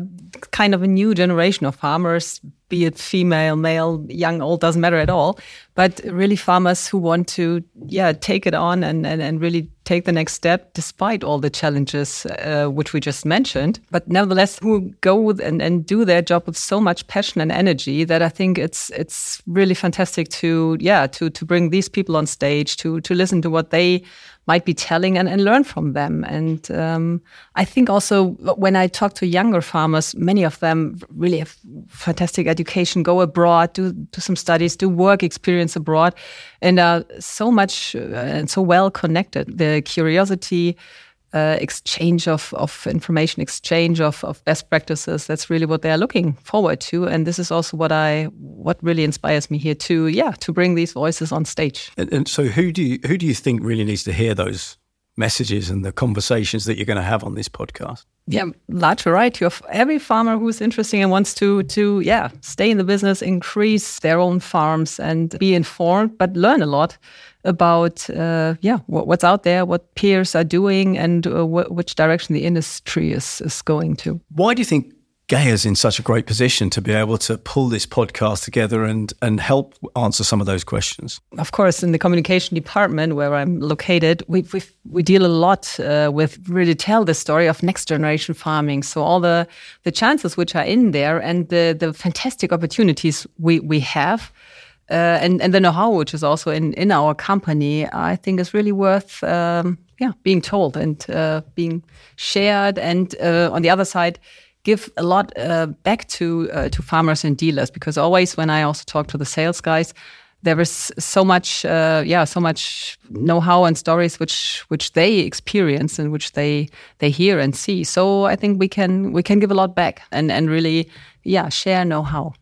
kind 0.50 0.74
of 0.74 0.82
a 0.82 0.88
new 0.88 1.14
generation 1.14 1.64
of 1.64 1.76
farmers, 1.76 2.40
be 2.68 2.86
it 2.86 2.98
female, 2.98 3.54
male, 3.54 4.04
young, 4.08 4.42
old, 4.42 4.60
doesn't 4.60 4.80
matter 4.80 4.98
at 4.98 5.08
all. 5.08 5.38
But 5.76 6.00
really 6.04 6.34
farmers 6.34 6.88
who 6.88 6.98
want 6.98 7.28
to, 7.28 7.62
yeah, 7.86 8.12
take 8.12 8.46
it 8.46 8.54
on 8.54 8.82
and, 8.82 9.06
and, 9.06 9.22
and 9.22 9.40
really 9.40 9.70
take 9.88 10.04
the 10.04 10.12
next 10.12 10.34
step 10.34 10.74
despite 10.74 11.24
all 11.24 11.38
the 11.38 11.48
challenges 11.50 12.26
uh, 12.26 12.66
which 12.66 12.92
we 12.92 13.00
just 13.00 13.24
mentioned. 13.24 13.80
But 13.90 14.06
nevertheless, 14.06 14.58
who 14.58 14.92
go 15.00 15.30
and, 15.30 15.62
and 15.62 15.86
do 15.86 16.04
their 16.04 16.20
job 16.20 16.46
with 16.46 16.58
so 16.58 16.80
much 16.80 17.06
passion 17.06 17.40
and 17.40 17.50
energy 17.50 18.04
that 18.04 18.20
I 18.20 18.28
think 18.28 18.58
it's 18.58 18.90
it's 18.90 19.42
really 19.46 19.74
fantastic 19.74 20.28
to 20.40 20.76
yeah 20.80 21.06
to 21.06 21.30
to 21.30 21.44
bring 21.44 21.70
these 21.70 21.88
people 21.88 22.16
on 22.16 22.26
stage 22.26 22.76
to 22.78 23.00
to 23.00 23.14
listen 23.14 23.40
to 23.42 23.50
what 23.50 23.70
they 23.70 24.02
might 24.48 24.64
be 24.64 24.72
telling 24.72 25.18
and, 25.18 25.28
and 25.28 25.44
learn 25.44 25.62
from 25.62 25.92
them. 25.92 26.24
And 26.24 26.70
um, 26.70 27.20
I 27.54 27.66
think 27.66 27.90
also 27.90 28.30
when 28.56 28.76
I 28.76 28.88
talk 28.88 29.12
to 29.14 29.26
younger 29.26 29.60
farmers, 29.60 30.14
many 30.16 30.42
of 30.42 30.58
them 30.60 30.98
really 31.14 31.38
have 31.38 31.54
fantastic 31.88 32.46
education, 32.46 33.02
go 33.02 33.20
abroad, 33.20 33.74
do, 33.74 33.92
do 33.92 34.20
some 34.20 34.36
studies, 34.36 34.74
do 34.74 34.88
work 34.88 35.22
experience 35.22 35.76
abroad, 35.76 36.14
and 36.62 36.80
are 36.80 37.04
so 37.20 37.50
much 37.50 37.94
uh, 37.94 37.98
and 37.98 38.48
so 38.48 38.62
well 38.62 38.90
connected. 38.90 39.58
The 39.58 39.77
curiosity, 39.82 40.76
uh, 41.34 41.56
exchange 41.60 42.26
of, 42.26 42.54
of 42.54 42.86
information, 42.86 43.42
exchange 43.42 44.00
of, 44.00 44.24
of 44.24 44.42
best 44.44 44.70
practices. 44.70 45.26
That's 45.26 45.50
really 45.50 45.66
what 45.66 45.82
they 45.82 45.90
are 45.90 45.98
looking 45.98 46.32
forward 46.34 46.80
to, 46.80 47.06
and 47.06 47.26
this 47.26 47.38
is 47.38 47.50
also 47.50 47.76
what 47.76 47.92
I 47.92 48.24
what 48.38 48.78
really 48.82 49.04
inspires 49.04 49.50
me 49.50 49.58
here 49.58 49.74
to 49.74 50.06
yeah 50.06 50.32
to 50.32 50.52
bring 50.52 50.74
these 50.74 50.92
voices 50.92 51.32
on 51.32 51.44
stage. 51.44 51.90
And, 51.96 52.12
and 52.12 52.28
so, 52.28 52.44
who 52.44 52.72
do 52.72 52.82
you 52.82 52.98
who 53.06 53.18
do 53.18 53.26
you 53.26 53.34
think 53.34 53.62
really 53.62 53.84
needs 53.84 54.04
to 54.04 54.12
hear 54.12 54.34
those 54.34 54.78
messages 55.18 55.68
and 55.68 55.84
the 55.84 55.92
conversations 55.92 56.64
that 56.64 56.76
you're 56.76 56.86
going 56.86 56.96
to 56.96 57.02
have 57.02 57.24
on 57.24 57.34
this 57.34 57.48
podcast? 57.48 58.04
Yeah, 58.26 58.44
large 58.68 59.02
variety 59.02 59.44
of 59.44 59.62
every 59.70 59.98
farmer 59.98 60.38
who's 60.38 60.60
interested 60.60 61.00
and 61.00 61.10
wants 61.10 61.34
to 61.34 61.62
to 61.62 62.00
yeah 62.00 62.30
stay 62.40 62.70
in 62.70 62.78
the 62.78 62.84
business, 62.84 63.22
increase 63.22 64.00
their 64.00 64.20
own 64.20 64.40
farms, 64.40 65.00
and 65.00 65.38
be 65.38 65.54
informed, 65.54 66.18
but 66.18 66.36
learn 66.36 66.62
a 66.62 66.66
lot 66.66 66.98
about 67.44 68.08
uh, 68.10 68.54
yeah 68.60 68.78
what, 68.86 69.06
what's 69.06 69.24
out 69.24 69.42
there, 69.42 69.64
what 69.64 69.94
peers 69.94 70.34
are 70.34 70.44
doing, 70.44 70.98
and 70.98 71.26
uh, 71.26 71.44
wh- 71.44 71.70
which 71.70 71.94
direction 71.94 72.34
the 72.34 72.44
industry 72.44 73.12
is 73.12 73.40
is 73.40 73.62
going 73.62 73.96
to. 73.96 74.20
Why 74.28 74.54
do 74.54 74.60
you 74.60 74.66
think 74.66 74.92
GEA's 75.28 75.66
in 75.66 75.74
such 75.74 75.98
a 75.98 76.02
great 76.02 76.26
position 76.26 76.70
to 76.70 76.80
be 76.80 76.92
able 76.92 77.18
to 77.18 77.36
pull 77.36 77.68
this 77.68 77.86
podcast 77.86 78.44
together 78.44 78.84
and 78.84 79.12
and 79.20 79.40
help 79.40 79.74
answer 79.94 80.24
some 80.24 80.40
of 80.40 80.46
those 80.46 80.64
questions? 80.64 81.20
Of 81.36 81.50
course, 81.50 81.82
in 81.82 81.92
the 81.92 81.98
communication 81.98 82.54
department 82.54 83.14
where 83.14 83.34
I'm 83.34 83.60
located, 83.60 84.22
we 84.26 84.42
we 84.52 84.62
we 84.90 85.02
deal 85.02 85.26
a 85.26 85.28
lot 85.28 85.78
uh, 85.80 86.10
with 86.14 86.38
really 86.48 86.74
tell 86.74 87.04
the 87.04 87.14
story 87.14 87.46
of 87.48 87.62
next 87.62 87.88
generation 87.88 88.34
farming. 88.34 88.84
So 88.84 89.02
all 89.02 89.20
the 89.20 89.46
the 89.82 89.92
chances 89.92 90.36
which 90.36 90.56
are 90.56 90.64
in 90.64 90.92
there 90.92 91.18
and 91.22 91.48
the 91.48 91.76
the 91.78 91.92
fantastic 91.92 92.52
opportunities 92.52 93.26
we 93.38 93.60
we 93.60 93.80
have. 93.80 94.32
Uh, 94.90 95.18
and, 95.20 95.42
and 95.42 95.52
the 95.52 95.60
know-how 95.60 95.90
which 95.90 96.14
is 96.14 96.24
also 96.24 96.50
in, 96.50 96.72
in 96.72 96.90
our 96.90 97.14
company, 97.14 97.86
I 97.92 98.16
think 98.16 98.40
is 98.40 98.54
really 98.54 98.72
worth 98.72 99.22
um, 99.22 99.76
yeah 100.00 100.12
being 100.22 100.40
told 100.40 100.78
and 100.78 101.10
uh, 101.10 101.42
being 101.54 101.82
shared. 102.16 102.78
And 102.78 103.14
uh, 103.20 103.50
on 103.52 103.60
the 103.60 103.68
other 103.68 103.84
side, 103.84 104.18
give 104.64 104.90
a 104.96 105.02
lot 105.02 105.32
uh, 105.36 105.66
back 105.82 106.08
to 106.08 106.50
uh, 106.52 106.68
to 106.68 106.82
farmers 106.82 107.24
and 107.24 107.36
dealers 107.36 107.70
because 107.70 107.98
always 107.98 108.36
when 108.36 108.50
I 108.50 108.62
also 108.62 108.84
talk 108.86 109.06
to 109.08 109.18
the 109.18 109.24
sales 109.24 109.60
guys, 109.60 109.94
there 110.42 110.60
is 110.60 110.92
so 110.98 111.24
much 111.24 111.64
uh, 111.64 112.02
yeah 112.06 112.24
so 112.24 112.40
much 112.40 112.98
know-how 113.10 113.64
and 113.64 113.76
stories 113.76 114.20
which 114.20 114.64
which 114.68 114.92
they 114.92 115.18
experience 115.18 115.98
and 115.98 116.12
which 116.12 116.32
they 116.32 116.68
they 116.98 117.10
hear 117.10 117.38
and 117.38 117.56
see. 117.56 117.84
So 117.84 118.24
I 118.24 118.36
think 118.36 118.60
we 118.60 118.68
can 118.68 119.12
we 119.12 119.22
can 119.22 119.38
give 119.38 119.50
a 119.50 119.54
lot 119.54 119.74
back 119.74 120.02
and 120.10 120.30
and 120.30 120.50
really 120.50 120.88
yeah 121.24 121.48
share 121.48 121.84
know-how. 121.84 122.34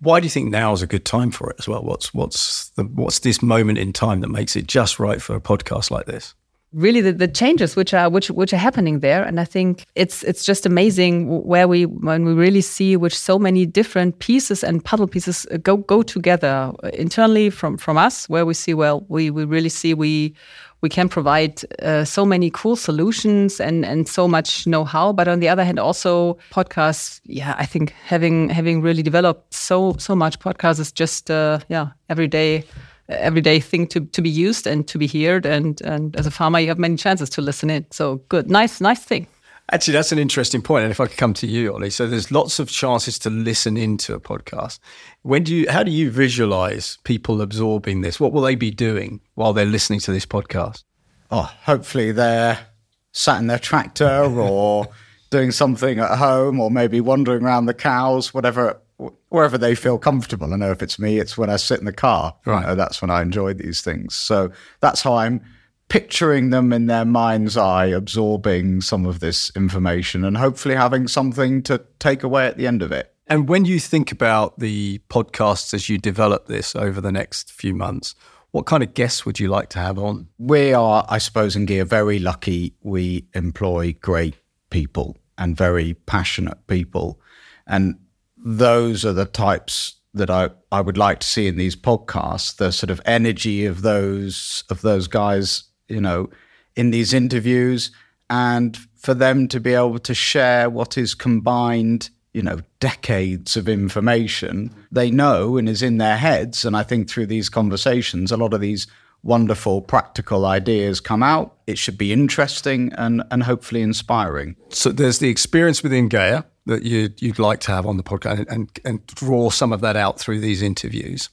Why 0.00 0.20
do 0.20 0.26
you 0.26 0.30
think 0.30 0.50
now 0.50 0.72
is 0.72 0.82
a 0.82 0.86
good 0.86 1.04
time 1.04 1.30
for 1.30 1.50
it 1.50 1.56
as 1.58 1.68
well? 1.68 1.82
What's 1.82 2.12
what's 2.14 2.70
the 2.70 2.84
what's 2.84 3.20
this 3.20 3.42
moment 3.42 3.78
in 3.78 3.92
time 3.92 4.20
that 4.20 4.28
makes 4.30 4.56
it 4.56 4.66
just 4.66 4.98
right 4.98 5.22
for 5.22 5.36
a 5.36 5.40
podcast 5.40 5.90
like 5.90 6.06
this? 6.06 6.34
Really 6.72 7.00
the, 7.00 7.12
the 7.12 7.28
changes 7.28 7.74
which 7.76 7.92
are 7.92 8.08
which 8.08 8.30
which 8.30 8.52
are 8.52 8.58
happening 8.58 9.00
there. 9.00 9.22
And 9.22 9.40
i 9.40 9.44
think 9.44 9.86
it's 9.94 10.22
it's 10.22 10.44
just 10.44 10.66
amazing 10.66 11.42
where 11.42 11.66
we 11.66 11.86
when 11.86 12.24
we 12.24 12.32
really 12.32 12.60
see 12.60 12.96
which 12.96 13.18
so 13.18 13.38
many 13.38 13.66
different 13.66 14.18
pieces 14.18 14.62
and 14.62 14.84
puzzle 14.84 15.08
pieces 15.08 15.46
uh, 15.50 15.56
go 15.58 15.78
go 15.78 16.02
together 16.02 16.72
internally 16.92 17.50
from 17.50 17.76
from 17.76 17.96
us 17.96 18.28
where 18.28 18.46
we 18.46 18.54
see 18.54 18.74
well 18.74 19.04
we 19.08 19.30
we 19.30 19.44
really 19.44 19.68
see 19.68 19.94
we 19.94 20.34
we 20.82 20.88
can 20.88 21.10
provide 21.10 21.60
uh, 21.82 22.04
so 22.04 22.24
many 22.24 22.50
cool 22.50 22.76
solutions 22.76 23.60
and 23.60 23.84
and 23.84 24.08
so 24.08 24.26
much 24.26 24.66
know-how. 24.66 25.12
But 25.12 25.28
on 25.28 25.40
the 25.40 25.48
other 25.48 25.64
hand 25.64 25.78
also 25.78 26.38
podcasts 26.50 27.20
yeah 27.24 27.54
i 27.58 27.66
think 27.66 27.92
having 28.04 28.48
having 28.48 28.80
really 28.80 29.02
developed 29.02 29.52
so 29.52 29.94
so 29.98 30.14
much 30.14 30.38
podcasts 30.38 30.80
is 30.80 30.92
just 30.92 31.30
uh, 31.30 31.58
yeah 31.68 31.88
every 32.08 32.28
day 32.28 32.64
everyday 33.10 33.60
thing 33.60 33.86
to, 33.88 34.00
to 34.00 34.22
be 34.22 34.30
used 34.30 34.66
and 34.66 34.86
to 34.88 34.98
be 34.98 35.06
heard. 35.06 35.46
And, 35.46 35.80
and 35.82 36.16
as 36.16 36.26
a 36.26 36.30
farmer, 36.30 36.60
you 36.60 36.68
have 36.68 36.78
many 36.78 36.96
chances 36.96 37.30
to 37.30 37.42
listen 37.42 37.70
in. 37.70 37.86
So 37.90 38.16
good, 38.28 38.50
nice, 38.50 38.80
nice 38.80 39.02
thing. 39.02 39.26
Actually, 39.72 39.92
that's 39.92 40.10
an 40.10 40.18
interesting 40.18 40.62
point. 40.62 40.82
And 40.82 40.90
if 40.90 40.98
I 40.98 41.06
could 41.06 41.16
come 41.16 41.34
to 41.34 41.46
you, 41.46 41.72
Ollie, 41.72 41.90
so 41.90 42.06
there's 42.06 42.32
lots 42.32 42.58
of 42.58 42.68
chances 42.68 43.18
to 43.20 43.30
listen 43.30 43.76
into 43.76 44.14
a 44.14 44.20
podcast. 44.20 44.80
When 45.22 45.44
do 45.44 45.54
you, 45.54 45.70
how 45.70 45.84
do 45.84 45.92
you 45.92 46.10
visualize 46.10 46.98
people 47.04 47.40
absorbing 47.40 48.00
this? 48.00 48.18
What 48.18 48.32
will 48.32 48.42
they 48.42 48.56
be 48.56 48.72
doing 48.72 49.20
while 49.34 49.52
they're 49.52 49.64
listening 49.64 50.00
to 50.00 50.12
this 50.12 50.26
podcast? 50.26 50.82
Oh, 51.30 51.52
hopefully 51.62 52.10
they're 52.10 52.58
sat 53.12 53.40
in 53.40 53.46
their 53.46 53.58
tractor 53.58 54.24
or 54.40 54.88
doing 55.30 55.52
something 55.52 56.00
at 56.00 56.18
home 56.18 56.58
or 56.58 56.70
maybe 56.70 57.00
wandering 57.00 57.44
around 57.44 57.66
the 57.66 57.74
cows, 57.74 58.34
whatever 58.34 58.80
wherever 59.30 59.56
they 59.56 59.74
feel 59.74 59.98
comfortable. 59.98 60.52
I 60.52 60.56
know 60.56 60.70
if 60.70 60.82
it's 60.82 60.98
me, 60.98 61.18
it's 61.18 61.38
when 61.38 61.50
I 61.50 61.56
sit 61.56 61.80
in 61.80 61.86
the 61.86 61.92
car. 61.92 62.36
Right. 62.44 62.60
You 62.60 62.66
know, 62.68 62.74
that's 62.74 63.00
when 63.00 63.10
I 63.10 63.22
enjoy 63.22 63.54
these 63.54 63.80
things. 63.80 64.14
So 64.14 64.52
that's 64.80 65.02
how 65.02 65.14
I'm 65.14 65.40
picturing 65.88 66.50
them 66.50 66.72
in 66.72 66.86
their 66.86 67.04
mind's 67.04 67.56
eye, 67.56 67.86
absorbing 67.86 68.80
some 68.80 69.06
of 69.06 69.20
this 69.20 69.50
information 69.56 70.24
and 70.24 70.36
hopefully 70.36 70.74
having 70.74 71.08
something 71.08 71.62
to 71.62 71.84
take 71.98 72.22
away 72.22 72.46
at 72.46 72.56
the 72.56 72.66
end 72.66 72.82
of 72.82 72.92
it. 72.92 73.14
And 73.26 73.48
when 73.48 73.64
you 73.64 73.78
think 73.78 74.10
about 74.10 74.58
the 74.58 75.00
podcasts 75.08 75.72
as 75.72 75.88
you 75.88 75.98
develop 75.98 76.46
this 76.46 76.74
over 76.74 77.00
the 77.00 77.12
next 77.12 77.52
few 77.52 77.74
months, 77.74 78.14
what 78.50 78.66
kind 78.66 78.82
of 78.82 78.94
guests 78.94 79.24
would 79.24 79.38
you 79.38 79.48
like 79.48 79.68
to 79.70 79.78
have 79.78 79.98
on? 79.98 80.28
We 80.38 80.72
are, 80.72 81.06
I 81.08 81.18
suppose, 81.18 81.54
in 81.54 81.66
GEA 81.66 81.86
very 81.86 82.18
lucky. 82.18 82.74
We 82.82 83.26
employ 83.34 83.94
great 84.00 84.34
people 84.70 85.16
and 85.38 85.56
very 85.56 85.94
passionate 85.94 86.66
people. 86.66 87.20
And 87.66 87.98
those 88.44 89.04
are 89.04 89.12
the 89.12 89.24
types 89.26 89.96
that 90.14 90.30
I, 90.30 90.50
I 90.72 90.80
would 90.80 90.98
like 90.98 91.20
to 91.20 91.26
see 91.26 91.46
in 91.46 91.56
these 91.56 91.76
podcasts, 91.76 92.56
the 92.56 92.72
sort 92.72 92.90
of 92.90 93.00
energy 93.04 93.64
of 93.64 93.82
those 93.82 94.64
of 94.70 94.82
those 94.82 95.06
guys, 95.06 95.64
you 95.88 96.00
know, 96.00 96.30
in 96.74 96.90
these 96.90 97.12
interviews 97.12 97.90
and 98.28 98.76
for 98.96 99.14
them 99.14 99.48
to 99.48 99.60
be 99.60 99.74
able 99.74 99.98
to 99.98 100.14
share 100.14 100.68
what 100.70 100.98
is 100.98 101.14
combined, 101.14 102.10
you 102.32 102.42
know, 102.42 102.60
decades 102.78 103.56
of 103.56 103.68
information 103.68 104.74
they 104.90 105.10
know 105.10 105.56
and 105.56 105.68
is 105.68 105.82
in 105.82 105.98
their 105.98 106.16
heads. 106.16 106.64
And 106.64 106.76
I 106.76 106.82
think 106.82 107.08
through 107.08 107.26
these 107.26 107.48
conversations, 107.48 108.32
a 108.32 108.36
lot 108.36 108.54
of 108.54 108.60
these 108.60 108.86
wonderful 109.22 109.82
practical 109.82 110.46
ideas 110.46 111.00
come 111.00 111.22
out. 111.22 111.56
It 111.66 111.78
should 111.78 111.98
be 111.98 112.12
interesting 112.12 112.92
and, 112.96 113.22
and 113.30 113.42
hopefully 113.42 113.82
inspiring. 113.82 114.56
So 114.70 114.90
there's 114.90 115.18
the 115.18 115.28
experience 115.28 115.82
within 115.82 116.08
GEA 116.08 116.44
that 116.70 116.84
you'd, 116.84 117.20
you'd 117.20 117.38
like 117.38 117.60
to 117.60 117.72
have 117.72 117.86
on 117.86 117.98
the 117.98 118.02
podcast 118.02 118.38
and, 118.38 118.48
and, 118.48 118.80
and 118.84 119.06
draw 119.06 119.50
some 119.50 119.72
of 119.72 119.80
that 119.82 119.96
out 119.96 120.18
through 120.18 120.40
these 120.40 120.62
interviews. 120.62 121.28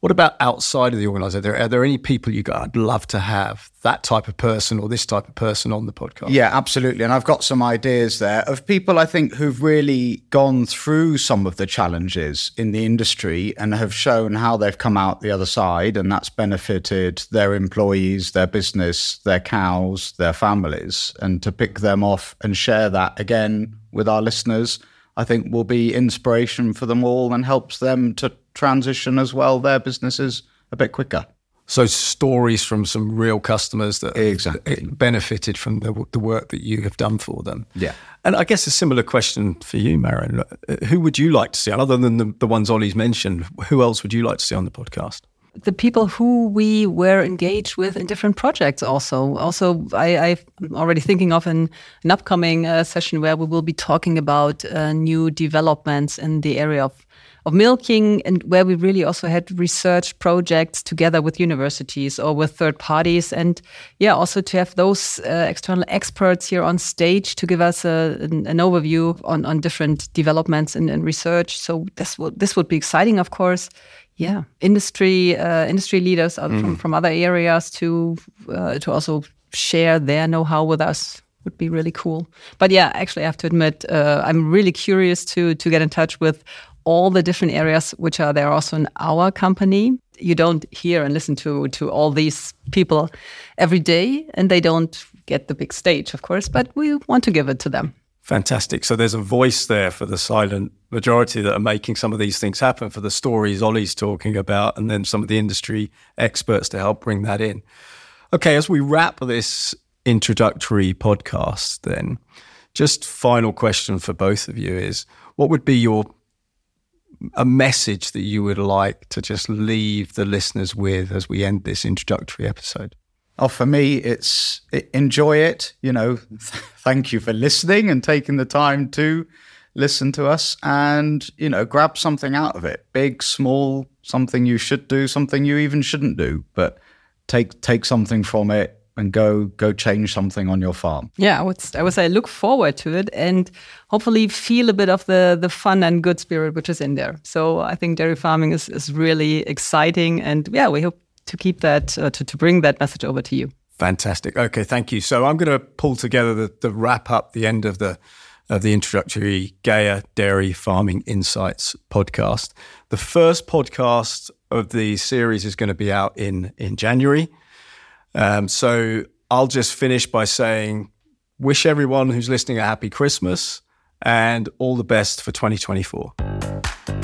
What 0.00 0.12
about 0.12 0.34
outside 0.40 0.92
of 0.92 0.98
the 0.98 1.06
organisation? 1.06 1.38
Are 1.38 1.40
there, 1.40 1.62
are 1.62 1.68
there 1.68 1.84
any 1.84 1.96
people 1.96 2.32
you 2.32 2.42
go, 2.42 2.52
I'd 2.52 2.76
love 2.76 3.06
to 3.08 3.18
have 3.18 3.70
that 3.82 4.02
type 4.02 4.28
of 4.28 4.36
person 4.36 4.78
or 4.78 4.88
this 4.90 5.06
type 5.06 5.26
of 5.26 5.34
person 5.34 5.72
on 5.72 5.86
the 5.86 5.92
podcast? 5.92 6.28
Yeah, 6.28 6.56
absolutely. 6.56 7.02
And 7.02 7.12
I've 7.12 7.24
got 7.24 7.42
some 7.42 7.62
ideas 7.62 8.18
there 8.18 8.42
of 8.42 8.66
people 8.66 8.98
I 8.98 9.06
think 9.06 9.34
who've 9.34 9.62
really 9.62 10.22
gone 10.28 10.66
through 10.66 11.16
some 11.18 11.46
of 11.46 11.56
the 11.56 11.66
challenges 11.66 12.52
in 12.58 12.72
the 12.72 12.84
industry 12.84 13.56
and 13.56 13.74
have 13.74 13.94
shown 13.94 14.34
how 14.34 14.58
they've 14.58 14.76
come 14.76 14.98
out 14.98 15.22
the 15.22 15.30
other 15.30 15.46
side. 15.46 15.96
And 15.96 16.12
that's 16.12 16.28
benefited 16.28 17.24
their 17.30 17.54
employees, 17.54 18.32
their 18.32 18.46
business, 18.46 19.18
their 19.18 19.40
cows, 19.40 20.12
their 20.18 20.34
families. 20.34 21.14
And 21.22 21.42
to 21.42 21.50
pick 21.50 21.80
them 21.80 22.04
off 22.04 22.36
and 22.42 22.54
share 22.54 22.90
that 22.90 23.18
again 23.18 23.78
with 23.96 24.08
our 24.08 24.22
listeners, 24.22 24.78
I 25.16 25.24
think 25.24 25.52
will 25.52 25.64
be 25.64 25.94
inspiration 25.94 26.74
for 26.74 26.86
them 26.86 27.02
all 27.02 27.32
and 27.32 27.44
helps 27.44 27.78
them 27.78 28.14
to 28.16 28.32
transition 28.54 29.18
as 29.18 29.32
well 29.34 29.58
their 29.58 29.80
businesses 29.80 30.42
a 30.70 30.76
bit 30.76 30.92
quicker. 30.92 31.26
So 31.68 31.86
stories 31.86 32.62
from 32.62 32.86
some 32.86 33.16
real 33.16 33.40
customers 33.40 33.98
that 33.98 34.16
exactly 34.16 34.86
benefited 34.86 35.58
from 35.58 35.80
the, 35.80 36.04
the 36.12 36.20
work 36.20 36.50
that 36.50 36.62
you 36.62 36.82
have 36.82 36.96
done 36.96 37.18
for 37.18 37.42
them. 37.42 37.66
Yeah. 37.74 37.92
And 38.24 38.36
I 38.36 38.44
guess 38.44 38.68
a 38.68 38.70
similar 38.70 39.02
question 39.02 39.56
for 39.56 39.76
you, 39.76 39.98
Marion. 39.98 40.44
Who 40.88 41.00
would 41.00 41.18
you 41.18 41.32
like 41.32 41.52
to 41.52 41.60
see, 41.60 41.72
other 41.72 41.96
than 41.96 42.18
the, 42.18 42.32
the 42.38 42.46
ones 42.46 42.70
Ollie's 42.70 42.94
mentioned, 42.94 43.46
who 43.68 43.82
else 43.82 44.04
would 44.04 44.12
you 44.12 44.22
like 44.22 44.38
to 44.38 44.44
see 44.44 44.54
on 44.54 44.64
the 44.64 44.70
podcast? 44.70 45.22
The 45.62 45.72
people 45.72 46.06
who 46.06 46.48
we 46.48 46.86
were 46.86 47.22
engaged 47.22 47.76
with 47.76 47.96
in 47.96 48.06
different 48.06 48.36
projects 48.36 48.82
also. 48.82 49.36
Also 49.36 49.86
I, 49.92 50.36
am 50.60 50.74
already 50.74 51.00
thinking 51.00 51.32
of 51.32 51.46
an, 51.46 51.70
an 52.04 52.10
upcoming 52.10 52.66
uh, 52.66 52.84
session 52.84 53.20
where 53.20 53.36
we 53.36 53.46
will 53.46 53.62
be 53.62 53.72
talking 53.72 54.18
about 54.18 54.64
uh, 54.64 54.92
new 54.92 55.30
developments 55.30 56.18
in 56.18 56.40
the 56.40 56.58
area 56.58 56.84
of 56.84 57.06
of 57.46 57.54
milking 57.54 58.20
and 58.22 58.42
where 58.42 58.66
we 58.66 58.74
really 58.74 59.04
also 59.04 59.28
had 59.28 59.56
research 59.56 60.18
projects 60.18 60.82
together 60.82 61.22
with 61.22 61.38
universities 61.38 62.18
or 62.18 62.34
with 62.34 62.56
third 62.56 62.76
parties. 62.76 63.32
And 63.32 63.62
yeah 64.00 64.14
also 64.14 64.40
to 64.40 64.56
have 64.56 64.74
those 64.74 65.20
uh, 65.20 65.46
external 65.48 65.84
experts 65.86 66.48
here 66.48 66.64
on 66.64 66.76
stage 66.78 67.36
to 67.36 67.46
give 67.46 67.60
us 67.60 67.84
a, 67.84 68.18
an, 68.20 68.48
an, 68.48 68.58
overview 68.58 69.20
on, 69.24 69.46
on 69.46 69.60
different 69.60 70.12
developments 70.12 70.74
in, 70.74 70.88
in 70.88 71.04
research. 71.04 71.56
So 71.56 71.86
this 71.94 72.18
would 72.18 72.38
this 72.38 72.56
would 72.56 72.66
be 72.66 72.76
exciting 72.76 73.20
of 73.20 73.30
course 73.30 73.70
yeah. 74.16 74.44
Industry 74.60 75.36
uh, 75.36 75.66
industry 75.66 76.00
leaders 76.00 76.36
mm. 76.36 76.60
from, 76.60 76.76
from 76.76 76.94
other 76.94 77.08
areas 77.08 77.70
to 77.72 78.16
uh, 78.48 78.78
to 78.78 78.92
also 78.92 79.22
share 79.52 79.98
their 79.98 80.26
know-how 80.26 80.64
with 80.64 80.80
us 80.80 81.22
would 81.44 81.56
be 81.58 81.68
really 81.68 81.92
cool. 81.92 82.26
But 82.58 82.70
yeah 82.70 82.90
actually 82.94 83.22
i 83.22 83.26
have 83.26 83.36
to 83.38 83.46
admit 83.46 83.84
uh, 83.88 84.22
i'm 84.24 84.50
really 84.50 84.72
curious 84.72 85.24
to 85.26 85.54
to 85.54 85.70
get 85.70 85.82
in 85.82 85.88
touch 85.88 86.20
with 86.20 86.42
all 86.86 87.10
the 87.10 87.22
different 87.22 87.52
areas 87.52 87.90
which 87.98 88.20
are 88.20 88.32
there 88.32 88.48
also 88.48 88.76
in 88.76 88.88
our 89.00 89.32
company. 89.32 89.98
You 90.18 90.34
don't 90.34 90.64
hear 90.70 91.02
and 91.02 91.12
listen 91.12 91.36
to 91.36 91.68
to 91.68 91.90
all 91.90 92.10
these 92.10 92.54
people 92.70 93.10
every 93.58 93.80
day 93.80 94.26
and 94.34 94.50
they 94.50 94.60
don't 94.60 95.04
get 95.26 95.48
the 95.48 95.54
big 95.54 95.72
stage 95.72 96.14
of 96.14 96.22
course 96.22 96.48
but 96.48 96.68
we 96.74 96.94
want 97.08 97.24
to 97.24 97.30
give 97.30 97.48
it 97.50 97.58
to 97.58 97.68
them 97.68 97.92
Fantastic. 98.26 98.84
So 98.84 98.96
there's 98.96 99.14
a 99.14 99.20
voice 99.20 99.66
there 99.66 99.92
for 99.92 100.04
the 100.04 100.18
silent 100.18 100.72
majority 100.90 101.42
that 101.42 101.52
are 101.52 101.60
making 101.60 101.94
some 101.94 102.12
of 102.12 102.18
these 102.18 102.40
things 102.40 102.58
happen 102.58 102.90
for 102.90 103.00
the 103.00 103.08
stories 103.08 103.62
Ollie's 103.62 103.94
talking 103.94 104.36
about, 104.36 104.76
and 104.76 104.90
then 104.90 105.04
some 105.04 105.22
of 105.22 105.28
the 105.28 105.38
industry 105.38 105.92
experts 106.18 106.68
to 106.70 106.78
help 106.78 107.02
bring 107.02 107.22
that 107.22 107.40
in. 107.40 107.62
Okay, 108.32 108.56
as 108.56 108.68
we 108.68 108.80
wrap 108.80 109.20
this 109.20 109.76
introductory 110.04 110.92
podcast, 110.92 111.82
then 111.82 112.18
just 112.74 113.04
final 113.04 113.52
question 113.52 114.00
for 114.00 114.12
both 114.12 114.48
of 114.48 114.58
you 114.58 114.76
is 114.76 115.06
what 115.36 115.48
would 115.48 115.64
be 115.64 115.76
your 115.76 116.04
a 117.34 117.44
message 117.44 118.10
that 118.10 118.22
you 118.22 118.42
would 118.42 118.58
like 118.58 119.08
to 119.10 119.22
just 119.22 119.48
leave 119.48 120.14
the 120.14 120.24
listeners 120.24 120.74
with 120.74 121.12
as 121.12 121.28
we 121.28 121.44
end 121.44 121.62
this 121.62 121.84
introductory 121.84 122.48
episode? 122.48 122.96
Oh, 123.38 123.48
for 123.48 123.66
me, 123.66 123.96
it's 123.96 124.62
it, 124.72 124.90
enjoy 124.94 125.38
it. 125.38 125.74
You 125.82 125.92
know, 125.92 126.16
th- 126.16 126.30
thank 126.78 127.12
you 127.12 127.20
for 127.20 127.32
listening 127.32 127.90
and 127.90 128.02
taking 128.02 128.36
the 128.36 128.44
time 128.44 128.90
to 128.90 129.26
listen 129.74 130.12
to 130.12 130.26
us, 130.26 130.56
and 130.62 131.28
you 131.36 131.48
know, 131.48 131.64
grab 131.64 131.98
something 131.98 132.34
out 132.34 132.56
of 132.56 132.64
it. 132.64 132.86
Big, 132.92 133.22
small, 133.22 133.86
something 134.02 134.46
you 134.46 134.58
should 134.58 134.88
do, 134.88 135.06
something 135.06 135.44
you 135.44 135.58
even 135.58 135.82
shouldn't 135.82 136.16
do, 136.16 136.44
but 136.54 136.78
take 137.26 137.60
take 137.60 137.84
something 137.84 138.22
from 138.22 138.50
it 138.50 138.80
and 138.96 139.12
go 139.12 139.46
go 139.56 139.72
change 139.72 140.12
something 140.12 140.48
on 140.48 140.60
your 140.60 140.72
farm. 140.72 141.10
Yeah, 141.16 141.38
I 141.38 141.42
would 141.42 141.58
I 141.74 141.82
would 141.82 141.92
say 141.92 142.08
look 142.08 142.28
forward 142.28 142.76
to 142.78 142.94
it 142.94 143.10
and 143.12 143.50
hopefully 143.88 144.28
feel 144.28 144.70
a 144.70 144.72
bit 144.72 144.88
of 144.88 145.04
the 145.06 145.36
the 145.40 145.48
fun 145.48 145.82
and 145.82 146.02
good 146.02 146.18
spirit 146.18 146.54
which 146.54 146.68
is 146.68 146.80
in 146.80 146.94
there. 146.94 147.16
So 147.22 147.60
I 147.60 147.74
think 147.74 147.98
dairy 147.98 148.16
farming 148.16 148.52
is 148.52 148.68
is 148.68 148.92
really 148.92 149.40
exciting, 149.40 150.22
and 150.22 150.48
yeah, 150.52 150.68
we 150.68 150.82
hope 150.82 150.98
to 151.26 151.36
keep 151.36 151.60
that, 151.60 151.98
uh, 151.98 152.10
to, 152.10 152.24
to 152.24 152.36
bring 152.36 152.62
that 152.62 152.80
message 152.80 153.04
over 153.04 153.22
to 153.22 153.36
you. 153.36 153.50
Fantastic. 153.78 154.36
Okay, 154.36 154.64
thank 154.64 154.90
you. 154.90 155.00
So 155.00 155.26
I'm 155.26 155.36
going 155.36 155.52
to 155.52 155.58
pull 155.58 155.96
together 155.96 156.34
the, 156.34 156.54
the 156.62 156.70
wrap 156.70 157.10
up, 157.10 157.32
the 157.32 157.46
end 157.46 157.64
of 157.64 157.78
the 157.78 157.98
of 158.48 158.62
the 158.62 158.72
introductory 158.72 159.54
GEA 159.64 160.04
Dairy 160.14 160.52
Farming 160.52 161.02
Insights 161.04 161.74
podcast. 161.90 162.52
The 162.90 162.96
first 162.96 163.48
podcast 163.48 164.30
of 164.52 164.68
the 164.68 164.96
series 164.96 165.44
is 165.44 165.56
going 165.56 165.68
to 165.68 165.74
be 165.74 165.90
out 165.90 166.16
in 166.16 166.52
in 166.56 166.76
January. 166.76 167.28
Um, 168.14 168.48
so 168.48 169.04
I'll 169.30 169.48
just 169.48 169.74
finish 169.74 170.06
by 170.06 170.24
saying, 170.24 170.90
wish 171.38 171.66
everyone 171.66 172.10
who's 172.10 172.28
listening 172.28 172.58
a 172.58 172.62
happy 172.62 172.88
Christmas 172.88 173.60
and 174.02 174.48
all 174.58 174.76
the 174.76 174.84
best 174.84 175.22
for 175.22 175.32
2024. 175.32 176.14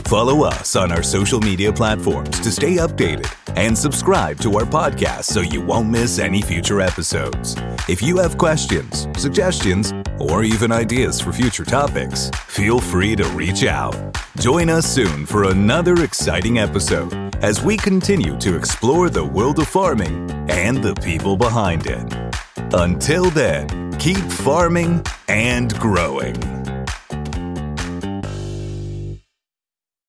Follow 0.07 0.45
us 0.45 0.77
on 0.77 0.93
our 0.93 1.03
social 1.03 1.41
media 1.41 1.73
platforms 1.73 2.39
to 2.41 2.51
stay 2.51 2.77
updated 2.77 3.35
and 3.57 3.77
subscribe 3.77 4.39
to 4.41 4.59
our 4.59 4.65
podcast 4.65 5.25
so 5.25 5.41
you 5.41 5.63
won't 5.63 5.89
miss 5.89 6.19
any 6.19 6.43
future 6.43 6.83
episodes. 6.83 7.57
If 7.89 8.03
you 8.03 8.19
have 8.19 8.37
questions, 8.37 9.09
suggestions, 9.17 9.93
or 10.21 10.45
even 10.45 10.71
ideas 10.71 11.19
for 11.19 11.33
future 11.33 11.65
topics, 11.65 12.31
feel 12.47 12.79
free 12.79 13.17
to 13.17 13.25
reach 13.29 13.65
out. 13.65 13.97
Join 14.37 14.69
us 14.69 14.87
soon 14.87 15.25
for 15.25 15.45
another 15.45 16.03
exciting 16.05 16.59
episode 16.59 17.15
as 17.43 17.63
we 17.63 17.77
continue 17.77 18.39
to 18.39 18.55
explore 18.55 19.09
the 19.09 19.25
world 19.25 19.59
of 19.59 19.69
farming 19.69 20.31
and 20.51 20.83
the 20.83 20.95
people 20.97 21.37
behind 21.39 21.87
it. 21.87 22.33
Until 22.75 23.31
then, 23.31 23.93
keep 23.99 24.19
farming 24.19 25.03
and 25.29 25.73
growing. 25.79 26.52